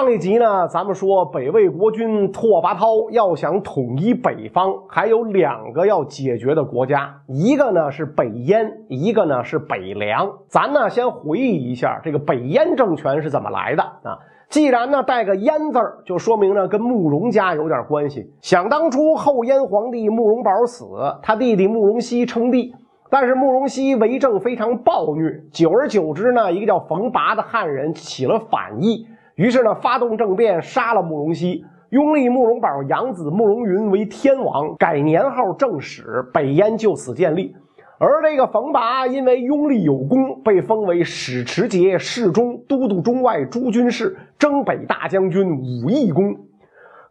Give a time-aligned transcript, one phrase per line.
[0.00, 10.26] 上一集呢，咱们说北魏国君拓跋焘要想统一北方，还有两个要解决的国家，一个呢是北燕，一个呢是北凉。
[10.48, 14.16] 咱呢先回忆一下这个北燕政权是怎么来的啊？
[14.48, 18.32] 既然呢带个燕字，就说明呢跟慕容家有点关系。
[18.40, 20.86] 想当初后燕皇帝慕容宝死，
[21.22, 22.74] 他弟弟慕容熙称帝。
[23.10, 29.04] 但是慕容熙为政非常暴虐，久而久之呢，一个叫冯拔的汉人起了反意，
[29.40, 37.56] 于是呢发动政变，杀了慕容熙，拥立慕容宝养子慕容云为天王，改年号正始，北燕就此建立。
[37.98, 46.36] 而这个冯拔因为拥立有功，被封为使持节、侍中、都督中外诸军事、征北大将军、武义公。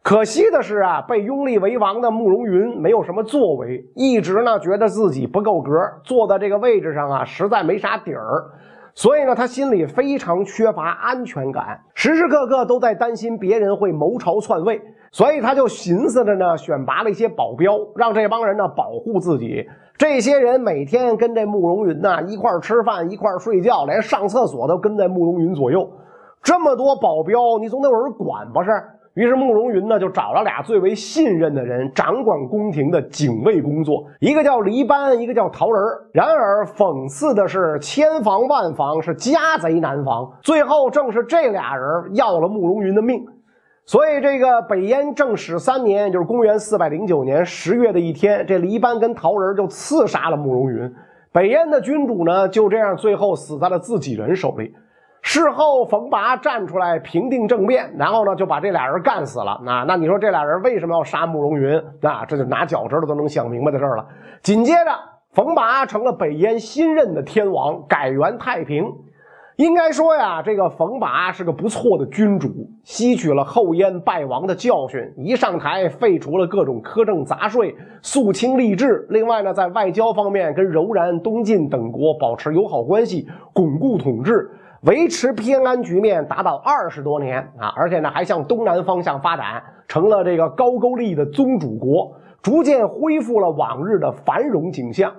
[0.03, 5.71] 可惜的是啊，被拥立为王的慕容云没有什么作为，一直呢觉得自己不够格，
[6.03, 8.51] 坐在这个位置上啊，实在没啥底儿，
[8.93, 19.65] 所以呢，他心里非常缺乏安全感，时时刻刻都在担心别人会谋朝篡位，所以他就寻思着呢，选拔了一些保镖，让这帮人呢保护自己。
[19.97, 25.89] 这些人每天跟这慕容云呐一块吃饭，一块睡觉，连上厕所都跟在慕容云左右。
[26.41, 28.69] 这么多保镖，你总得有人管不是？
[29.19, 35.83] 于是慕容云呢，就找了俩最为信任的人，掌管宫廷的警卫工作，一个叫黎班，一个叫陶仁。
[36.13, 40.31] 然而讽刺的是，千防万防，是家贼难防。
[40.41, 43.21] 最后正是这俩人要了慕容云的命。
[43.85, 50.89] 所以这个北燕正始三年，就是公元四百零九年十月的一天，这黎班跟陶仁就刺杀了慕容云。
[51.33, 54.73] 北燕的君主呢，就这样最后死在了自己人手里。
[55.21, 59.59] 事后，冯拔站出来平定政变，然后呢就把这俩人干死了。
[59.63, 61.81] 那那你说这俩人为什么要杀慕容云？
[62.01, 64.05] 那这就拿脚趾头都能想明白的事了。
[64.41, 64.91] 紧接着，
[65.33, 68.85] 冯拔成了北燕新任的天王，改元太平。
[69.57, 72.47] 应该说呀，这个冯拔是个不错的君主，
[72.85, 79.05] 吸取了后燕败亡的教训，一上台废除了各种苛政杂税，肃清吏治。
[79.09, 84.49] 另外呢，在外交方面跟柔然、东晋等国保持友好关系，巩固统治。
[84.83, 95.13] 维持偏安局面达到二十多年啊，而且呢还向东南方向发展，成了这个高句丽的宗主国，逐渐恢复了往日的繁荣景象。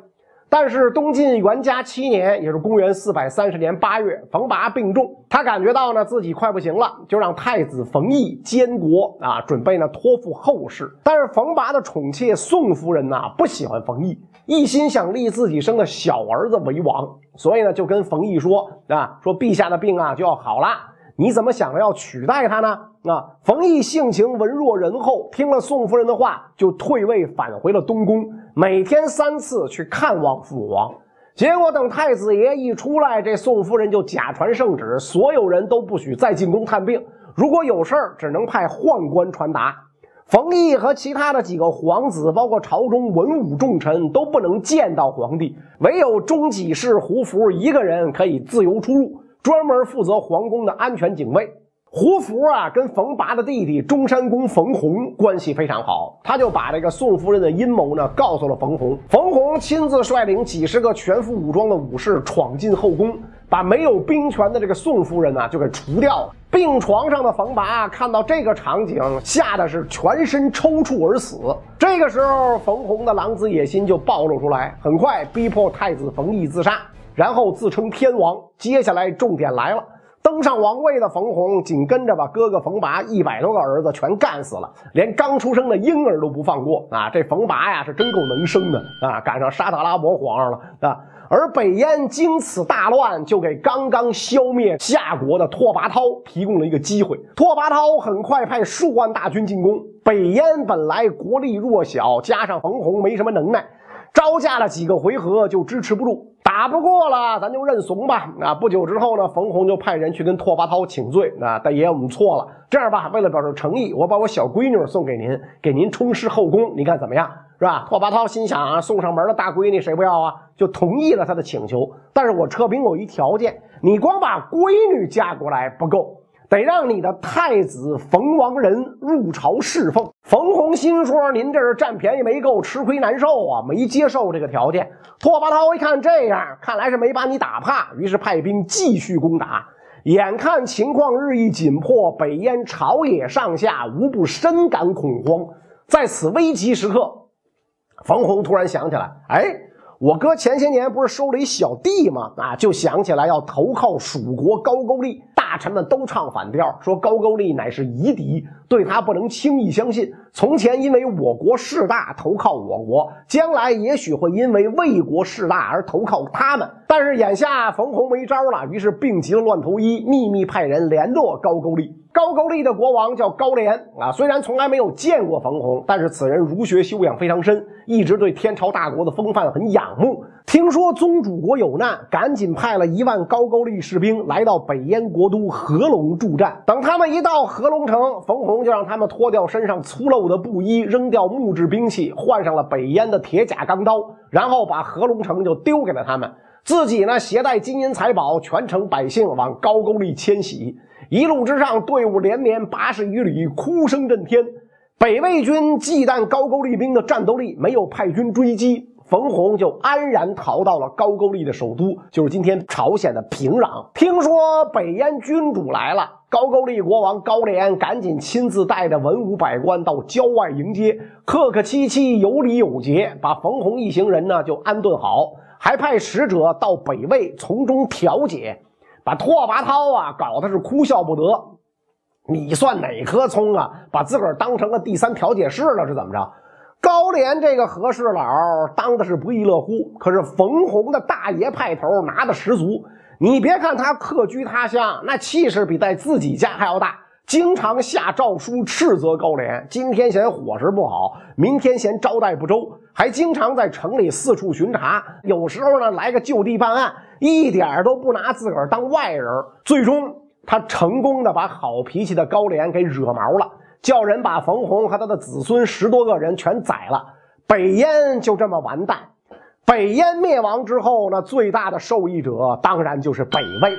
[0.53, 10.91] 但是东晋元嘉七年，也是公元四百三十年八月，冯拔病重，他感觉到呢自己快不行了，就让太子冯异监国啊，准备呢托付后事。
[11.05, 20.67] 但是冯拔的宠妾宋夫人呐不喜欢冯异，一心想立自己生的小儿子为王，所以呢就跟冯异说啊，说陛下的病啊就要好了，
[21.21, 22.69] 你怎么想着要取代他呢？
[23.05, 28.25] 啊，冯异性情文弱仁厚，听了宋夫人的话，就退位返回了东宫。
[28.55, 30.95] 每天三次去看望父皇，
[31.35, 37.05] 结果等太子爷一出来，这宋夫人就假传圣旨，所有人都不许再进宫探病，
[37.35, 39.77] 如果有事儿，只能派宦官传达。
[40.25, 51.51] 冯异和其他的几个皇子，包括朝中文武重臣，都不能见到皇帝，唯有中几世胡服一个人可以自由出入，专门负责皇宫的安全警卫。
[51.93, 58.97] 胡福啊，跟冯拔的弟弟中山公冯弘关系非常好，他就把这个宋夫人的阴谋呢告诉了冯弘。
[59.09, 63.19] 冯弘亲自率领几十个全副武装的武士闯进后宫，
[63.49, 66.31] 把没有兵权的这个宋夫人呢就给除掉了。
[66.49, 71.41] 病床上的冯拔看到这个场景，吓得是全身抽搐而死。
[71.77, 76.79] 这个时候，冯弘的狼子野心就暴露出来，很快逼迫太子冯异自杀，
[77.15, 78.37] 然后自称天王。
[78.59, 79.83] 接下来重点来了。
[80.23, 87.09] 登上王位的冯弘，紧跟着把哥哥冯拔一百多个儿子全干死了，连刚出生的婴儿都不放过啊！
[87.09, 89.19] 这冯拔呀，是真够能生的啊！
[89.23, 91.01] 赶上沙特阿拉伯皇上了啊！
[91.31, 97.19] 而北燕经此大乱，就给刚刚消灭夏国的拓跋焘提供了一个机会。
[97.35, 103.65] 拓跋焘很快派数万大军进攻北燕，本来国力弱小，加上冯弘没什么能耐。
[104.13, 108.29] 招架了几个回合就支持不住，打不过了，咱就认怂吧。
[108.41, 111.33] 啊，不久之后呢，冯弘就派人去跟拓跋焘请罪。
[111.41, 112.49] 啊，大爷，我们错了。
[112.69, 117.31] 这样吧，为了表示诚意，我把我小闺女送给您，给您充实后宫，你看怎么样？
[117.61, 117.87] 是吧？
[117.89, 120.35] 拓跋焘心想啊，送上门的大闺女谁不要啊？
[120.57, 121.89] 就同意了他的请求。
[122.13, 126.20] 但是我撤兵有一条件，你光把闺女嫁过来不够。
[126.51, 130.11] 得让你的太子冯王仁入朝侍奉。
[130.25, 134.91] 冯弘心说：“您这是占便宜没够，吃亏难受啊！”没接受这个条件。
[135.21, 139.65] 拓跋焘一看这样，看来是没把你打怕，于是派兵继续攻打。
[140.05, 145.47] 眼看情况日益紧迫，北燕朝野上下无不深感恐慌。
[145.87, 147.13] 在此危急时刻，
[148.05, 149.45] 冯弘突然想起来：“哎，
[150.01, 152.33] 我哥前些年不是收了一小弟吗？
[152.37, 160.09] 啊，就想起来要投靠蜀国高句丽。”大臣们都唱反调，说高句丽乃是夷狄，对他不能轻易相信。
[160.33, 166.71] 从前因为我国势大投靠我国，将来也许会因为魏国势大而投靠他们。
[166.87, 171.97] 但是眼下冯弘没招了，于是病急了乱投医，秘密派人联络高句丽。
[172.13, 180.25] 高句丽的国王叫高廉啊，虽然从来没有见过冯弘，但是此人儒学修养非常深，一直对天朝大国的风范很仰慕。
[180.51, 186.61] 听说宗主国有难，赶紧派了一万高句丽士兵来到北燕国都合龙助战。
[186.67, 193.93] 等他们一到合龙城，冯弘就让他们脱掉身上粗陋的布衣，扔掉木质兵器，换上了北燕的铁甲钢刀，
[194.29, 196.29] 然后把合龙城就丢给了他们，
[196.65, 200.75] 自己呢携带金银财宝，全城百姓往高句丽迁徙。
[201.11, 204.45] 一路之上，队伍连绵八十余里，哭声震天。
[204.99, 208.90] 北魏军忌惮高句丽兵的战斗力，没有派军追击。
[209.11, 213.85] 冯弘就安然逃到了高句丽的首都，就是今天朝鲜的平壤。
[213.93, 228.63] 听说北燕君主来了，高句丽国王高廉赶紧亲自带着文武百官到郊外迎接，客客气气，有礼有节，把冯弘一行人呢就安顿好，还派使者到北魏从中调解，
[229.03, 231.23] 把拓跋焘啊搞得是哭笑不得。
[232.29, 233.73] 你算哪棵葱啊？
[233.91, 236.33] 把自个儿当成了第三调解室了是怎么着？
[236.81, 238.23] 高廉这个和事佬
[238.75, 242.83] 当的是不亦乐乎，可是冯弘的大爷派头拿的十足。
[243.19, 249.67] 你别看他客居他乡，那气势比在自己家还要大，经常下诏书斥责高廉。
[249.69, 255.05] 今天嫌伙食不好，明天嫌招待不周，还经常在城里四处巡查。
[255.23, 259.27] 有时候呢，来个就地办案，一点都不拿自个儿当外人。
[259.67, 260.15] 最终，
[260.47, 263.47] 他成功的把好脾气的高廉给惹毛了。
[263.83, 267.15] 叫人把冯弘和他的子孙十多个人全宰了，
[267.47, 268.99] 北燕就这么完蛋。
[269.65, 273.77] 北燕灭亡之后，呢最大的受益者当然就是北魏。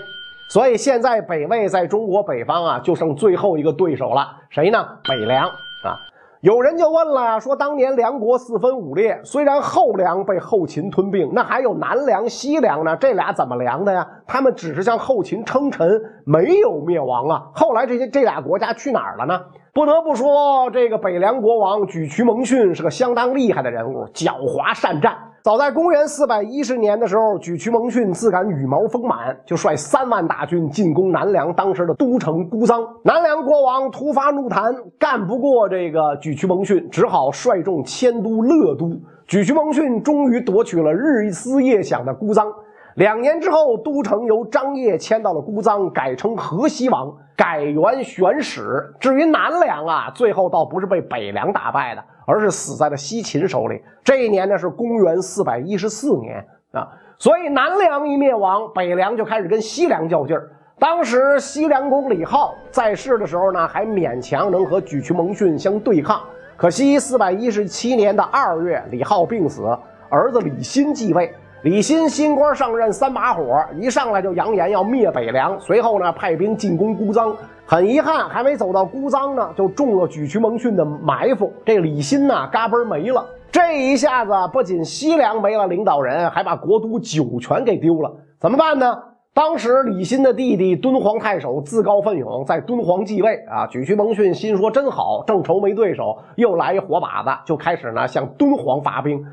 [0.50, 4.86] 所以现在北魏在中国北方啊，就剩最后一个对手了，谁呢？
[5.08, 5.96] 北凉啊。
[6.42, 12.98] 有人就问了，说当年梁国四分五裂，虽然后梁被后秦吞并，那还有南梁、西梁呢？
[12.98, 14.08] 这俩怎么梁的呀？
[14.26, 17.44] 他们只是向后秦称臣，没有灭亡啊。
[17.54, 19.40] 后来这些这俩国家去哪儿了呢？
[19.72, 25.16] 不得不说，这个北梁国王沮渠蒙逊是个相当厉害的人物，狡猾善战。
[25.44, 32.88] 早在公元四百一十年的时候，沮渠蒙逊自感羽毛丰满，就率三万大军进攻南梁当时的都城姑臧。
[33.04, 38.86] 南梁国王突发怒弹，干不过这个沮渠蒙逊，只好率众迁都乐都。
[39.28, 42.46] 沮渠蒙逊终于夺取了日思夜想的姑臧。
[42.94, 48.62] 两年之后，都城由张掖迁到了姑臧，改称河西王，改元玄始。
[49.00, 53.82] 至于南梁啊，最后倒不是被北凉打败的，而是死在了西秦手里。
[54.06, 56.38] 这一年呢是公元四百一十四年
[56.72, 56.88] 啊，
[57.18, 60.50] 所以南梁一灭亡，北梁就开始跟西梁较劲儿。
[60.80, 66.22] 当时西凉公李浩在世的时候呢，还勉强能和沮渠蒙逊相对抗。
[66.56, 69.64] 可惜四百一十七年的二月，李浩病死，
[70.10, 71.34] 儿子李欣继位。
[71.64, 77.36] 李欣新官上任三把火，一上来就扬言要灭北凉，随后呢派兵进攻姑臧。
[77.68, 81.54] 很遗憾，还没走到姑臧呢，就中了沮渠蒙逊的埋伏。
[81.64, 83.24] 这李欣呐，嘎嘣没了。
[83.52, 88.12] 这一下子不仅西凉没了领导人，还把国都酒泉给丢了。
[88.40, 88.98] 怎么办呢？
[89.32, 93.68] 当时李欣的弟弟敦煌太守自告奋勇在敦煌继位啊。
[93.68, 99.24] 沮渠蒙逊心说真好，正愁没对手，又来一活靶子，就开始呢向敦煌发兵。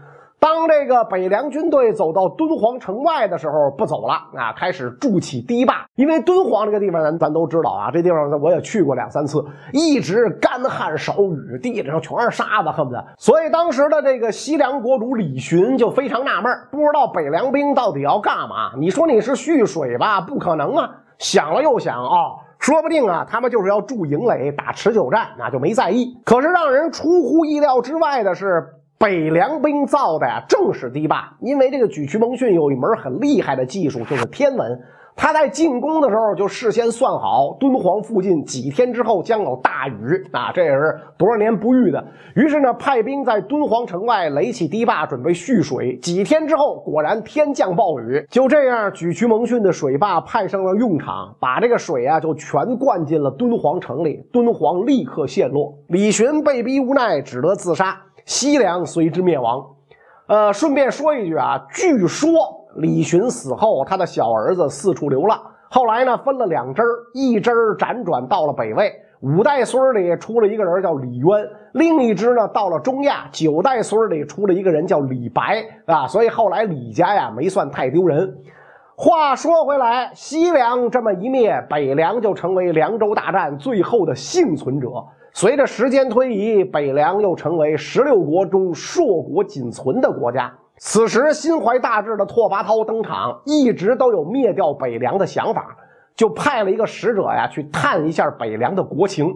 [0.40, 5.85] 当这个北凉军队走到敦煌城外的时候，不走了啊，开始筑起堤坝。
[5.97, 13.04] 因为敦煌这个地方，咱咱都知道啊，这地方我也去过两三次，一直干旱少雨，地里上全是沙子，恨不得。
[13.18, 18.71] 所以当时的这个西凉国主李寻就非常纳闷，不知道北凉兵到底要干嘛。
[18.78, 20.21] 你说你是蓄水吧？
[20.21, 20.88] 不可能啊！
[21.18, 26.16] 想了又想啊，说不定啊，他们就是要筑营垒、打持久战，那就没在意。
[26.25, 28.64] 可是让人出乎意料之外的是。
[28.99, 31.33] 北凉兵造的呀，正是堤坝。
[31.40, 34.78] 因为这个沮渠蒙逊有一门很厉害的技术，就是天文。
[35.21, 42.05] 他在进攻的时候就事先算好，敦煌附近几天之后将有大雨啊，这也是多少年不遇的。
[42.37, 45.97] 于是呢，派兵在敦煌城外垒起堤坝，准备蓄水。
[45.99, 48.25] 几天之后，果然天降暴雨。
[48.31, 54.25] 就这样，沮渠蒙逊的水坝派上了用场，把这个水啊就全灌进了敦煌城里。
[54.33, 58.00] 敦煌立刻陷落，李寻被逼无奈，只得自杀。
[58.28, 59.64] 西凉随之灭亡。
[60.26, 62.30] 呃，顺便说一句啊，据说
[62.76, 66.82] 李寻死后，他的小儿子四处流浪，后来呢分了两支
[67.14, 68.92] 一支辗转到了北魏，
[69.23, 78.37] 五代孙里出了一个人叫李渊，另一支呢到了中亚，九代孙里出了一个人叫李白啊，所以后来李家呀没算太丢人。
[78.94, 84.88] 话说回来，西凉这么一灭，北凉就成为凉州大战最后的幸存者。
[85.32, 90.52] 随着时间推移，北凉又成为十六国中硕果仅存的国家。
[90.78, 95.76] 此时，心怀大志的拓跋焘登场，一直都有灭掉北凉的想法，
[96.14, 99.32] 就派了一个使者呀去探一下北凉的国情。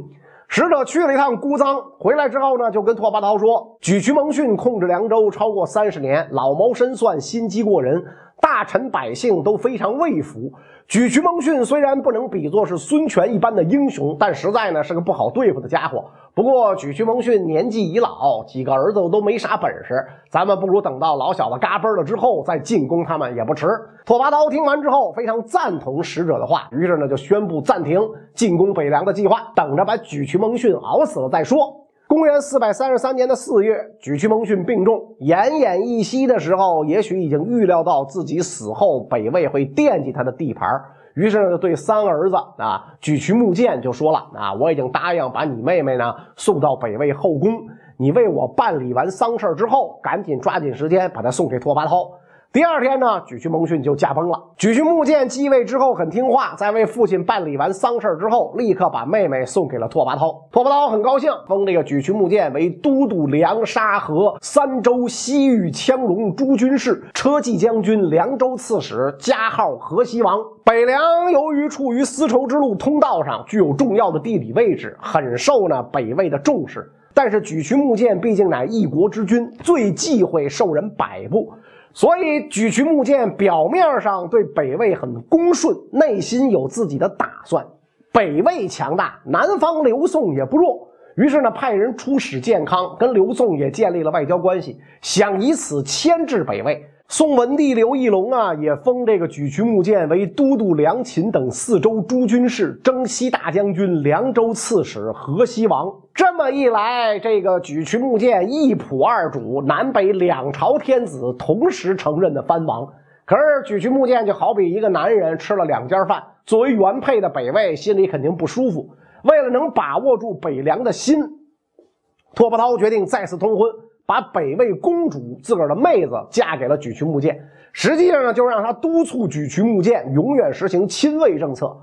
[0.48, 8.02] 使者去了一趟姑臧，回来之后呢，就跟拓跋焘说：“沮渠蒙逊控制凉州超过三十年，老谋深算，心机过人。”
[8.38, 10.52] 大臣百姓都非常畏服。
[10.88, 16.04] 沮渠蒙逊虽然不能比作是孙权一般的英雄，但实在呢是个不好对付的家伙。
[16.34, 23.66] 不过沮渠蒙逊年纪已老，几个儿子都没啥本事，咱们不如等到老小子嘎嘣了之后再进攻他们也不迟。
[24.04, 27.98] 拓跋焘听完之后非常赞同使者的话，于是呢就宣布暂停
[28.34, 31.81] 进攻北凉的计划，等着把沮渠蒙逊熬死了再说。
[32.12, 40.68] 公元四百三十三年的四月，沮渠蒙逊病重，奄奄一息的时候，也许已经预料到自己死后北魏会惦记他的地盘，
[41.14, 47.50] 于是呢，就对三儿子啊，沮渠木剑就说了：“啊，我已经答应把你妹妹呢送到北魏后宫，
[47.96, 52.06] 你为我办理完丧事之后，赶紧抓紧时间把她送给拓跋焘。”
[52.52, 54.38] 第二天呢，沮渠蒙逊就驾崩了。
[54.58, 60.36] 沮渠木剑继位之后很听话，在为父亲办理完丧事之后，立刻把妹妹送给了拓跋焘。
[60.50, 70.38] 拓跋焘很高兴，封这个沮渠木建为都督凉沙河三州西域羌戎诸军事、车骑将军、凉州刺史，加号河西王。
[70.62, 71.00] 北凉
[71.32, 76.92] 由于处于丝绸之路通道上，具有重要的地理位置，很受呢北魏的重视。
[77.14, 81.50] 但是沮渠木建毕竟乃一国之君，最忌讳受人摆布。
[81.94, 87.66] 所以，举渠木剑表面上对北魏很恭顺，内心有自己的打算。
[88.12, 96.84] 北魏强大，南方刘宋也不弱，于是呢，派人出使建康，跟刘宋也建立了外交关系，想以此牵制北魏。
[97.12, 105.92] 宋文帝刘义隆啊，也封这个沮渠木剑为都督梁秦等四州诸军事、征西大将军、凉州刺史、河西王。
[106.14, 112.88] 这么一来，这个沮渠木剑一仆二主，南北两朝天子同时承认的藩王。
[113.26, 118.88] 可是沮渠木剑就好比一个男人吃了两家饭，作为原配的北魏心里肯定不舒服。
[119.24, 121.20] 为了能把握住北凉的心，
[122.34, 123.70] 拓跋焘决定再次通婚。
[124.12, 127.34] 把北魏公主自个儿的妹子嫁给了沮渠木建，
[127.72, 131.74] 实际上呢，就是让他督促沮渠木建永远实行亲魏政策。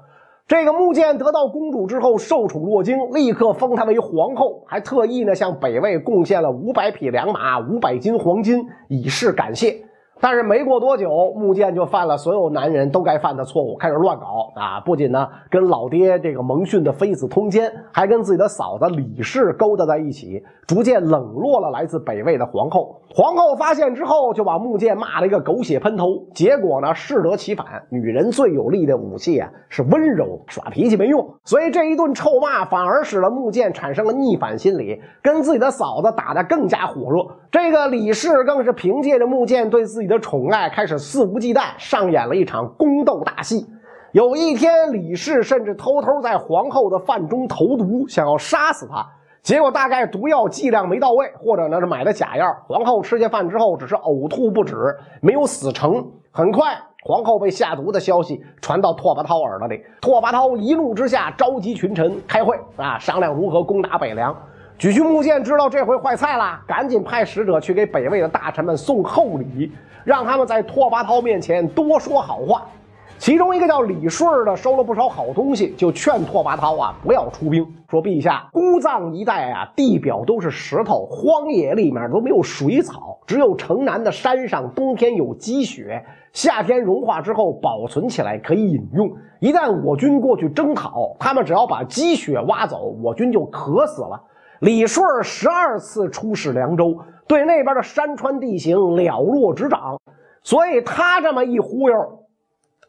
[0.48, 9.78] 这个穆建得到公主之后，受宠若惊，立刻封她为皇后，还特意呢向北魏贡献了五百匹良马、五百斤黄金，以示感谢。
[10.22, 14.80] 但是没过多久，木剑就犯了所有男人都该犯的错误，开始乱搞啊！
[14.82, 23.02] 不仅呢跟老爹这个蒙逊的妃子通奸，还跟自己的嫂子李氏勾搭在一起，逐渐冷落了来自北魏的皇后。
[23.12, 26.06] 皇后发现之后，就把木剑骂了一个狗血喷头。
[26.34, 27.66] 结果呢，适得其反。
[27.90, 31.28] 女人最有力的武器啊是温柔，耍脾气没用。
[31.46, 37.26] 所以这一顿臭骂，反而使得木剑产生了逆反心理，跟自己的嫂子打得更加火热。
[37.50, 43.66] 这个李氏更是凭借着木剑对自己的宠爱，开始肆无忌惮，上演了一场宫斗大戏。
[44.12, 49.06] 有一天，李氏甚至偷偷在皇后的饭中投毒，想要杀死她。
[49.42, 52.46] 结果大概毒药剂量没到位，或者呢是买的假药。
[52.68, 54.76] 皇后吃下饭之后，只是呕吐不止，
[55.22, 56.06] 没有死成。
[56.32, 59.82] 很快，皇后被下毒的消息传到拓跋焘耳朵里。
[60.02, 64.36] 拓跋焘一怒之下，召集群臣开会啊，商量如何攻打北凉。
[64.78, 69.72] 沮渠木剑知道这回坏菜了，赶紧派使者去给北魏的大臣们送厚礼，
[70.04, 72.66] 让他们在拓跋焘面前多说好话。
[73.18, 86.02] 其中一个叫李顺的收了不少好东西，就劝拓跋焘啊不要出兵，说陛下，姑臧一带啊地表都是石头，荒野里面都没有水草，只有城南的山上冬天有积雪，
[86.32, 89.12] 夏天融化之后保存起来可以饮用。
[89.42, 94.22] 一旦我军过去征讨，他们只要把积雪挖走，我军就渴死了。
[94.62, 96.98] 李顺十二次出使凉州，
[97.30, 100.00] 对那边的山川地形了若指掌，
[100.42, 101.96] 所以他这么一忽悠。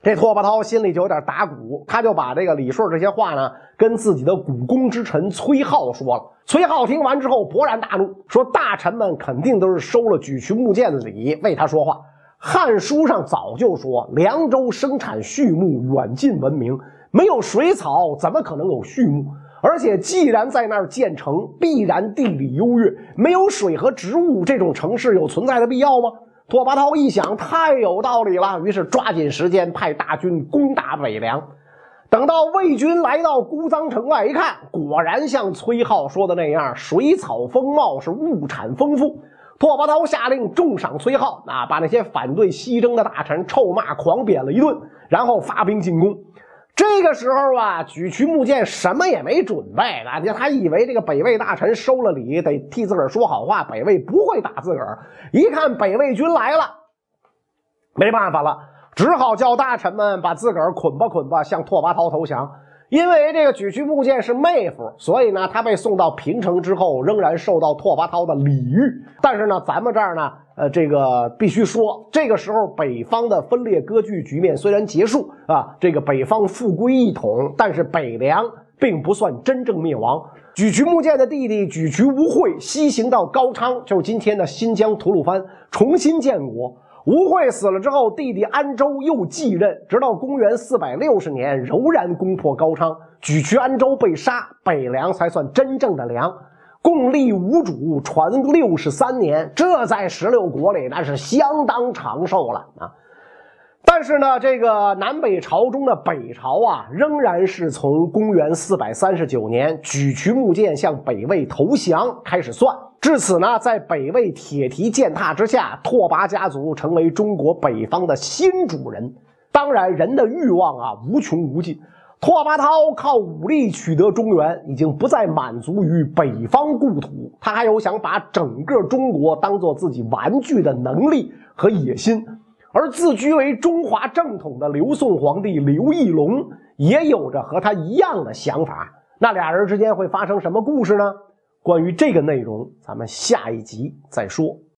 [0.03, 6.25] 这拓跋焘心里就有点打鼓，他就把这个李顺这些话呢，跟自己的股肱之臣崔浩说了。
[6.47, 11.93] 崔浩听完之后勃然大怒，说：“大臣们肯定都是收了举渠木剑的礼，为他说话。
[12.39, 16.79] 《汉书》上早就说，凉州生产畜牧远近闻名，
[17.11, 19.27] 没有水草怎么可能有畜牧？
[19.63, 26.11] 而且既然在那儿建成，必然地理优越，没有水和植物，这种城市有存在的必要吗？”
[26.49, 31.41] 拓跋焘一想，太有道理了，于是抓紧时间派大军攻打北凉。
[32.09, 39.21] 等到魏军来到姑臧城外一看，果然像崔浩说的那样，水草丰茂，是物产丰富。
[39.61, 44.77] 拓跋焘下令重赏崔浩，啊，把那些反对西征的大臣臭骂狂扁了一顿，
[45.09, 46.17] 然后发兵进攻。
[46.81, 54.99] 这个时候啊，举渠木剑什么也没准备，啊，他以为这个北魏大臣收了礼得替自个儿说好话，北魏不会打自个儿。
[55.31, 56.63] 一看北魏军来了，
[57.97, 58.61] 没办法了，
[58.95, 62.51] 只好叫大臣们把自个儿捆吧捆吧，向拓跋焘投降。
[62.91, 68.83] 因为这个举渠木剑是妹夫，所以呢，他被送到平城之后，仍然受到拓跋焘的礼遇。
[69.23, 78.45] 但是呢，咱们这儿呢，呃，这个必须说，这个时候北方的分裂割据局面虽然结束啊，这个北方复归一统，但是北凉
[78.77, 80.21] 并不算真正灭亡。
[80.53, 86.75] 举渠木剑的弟弟举渠无会西行到高昌，就是今天的新疆吐鲁番，重新建国。
[87.11, 96.33] 吴会死了之后，弟弟安州又继任，直到公元四百六十年，柔然攻破高昌，举渠安州被杀，北凉才算真正的凉。
[96.81, 102.93] 共立吴主，传六十三年，这在十六国里那是相当长寿了啊。
[103.85, 112.73] 但是呢，这个南北朝中的北朝啊，仍然是从公元四百三十九年举渠木剑向北魏投降开始算。
[113.01, 119.15] 至此呢，在北魏铁蹄践踏之下，拓跋家族成为中国北方的新主人。
[119.51, 121.81] 当然，人的欲望啊无穷无尽。
[122.21, 132.23] 拓跋焘靠武力取得中原，已经不再满足于北方故土，他还有想把整个中国当做自己玩具的能力和野心。
[132.73, 138.93] 而自居为中华正统的刘宋皇帝刘义隆，也有着和他一样的想法。
[139.19, 141.15] 那俩人之间会发生什么故事呢？
[141.63, 144.61] 关于这个内容，咱们下一集再说。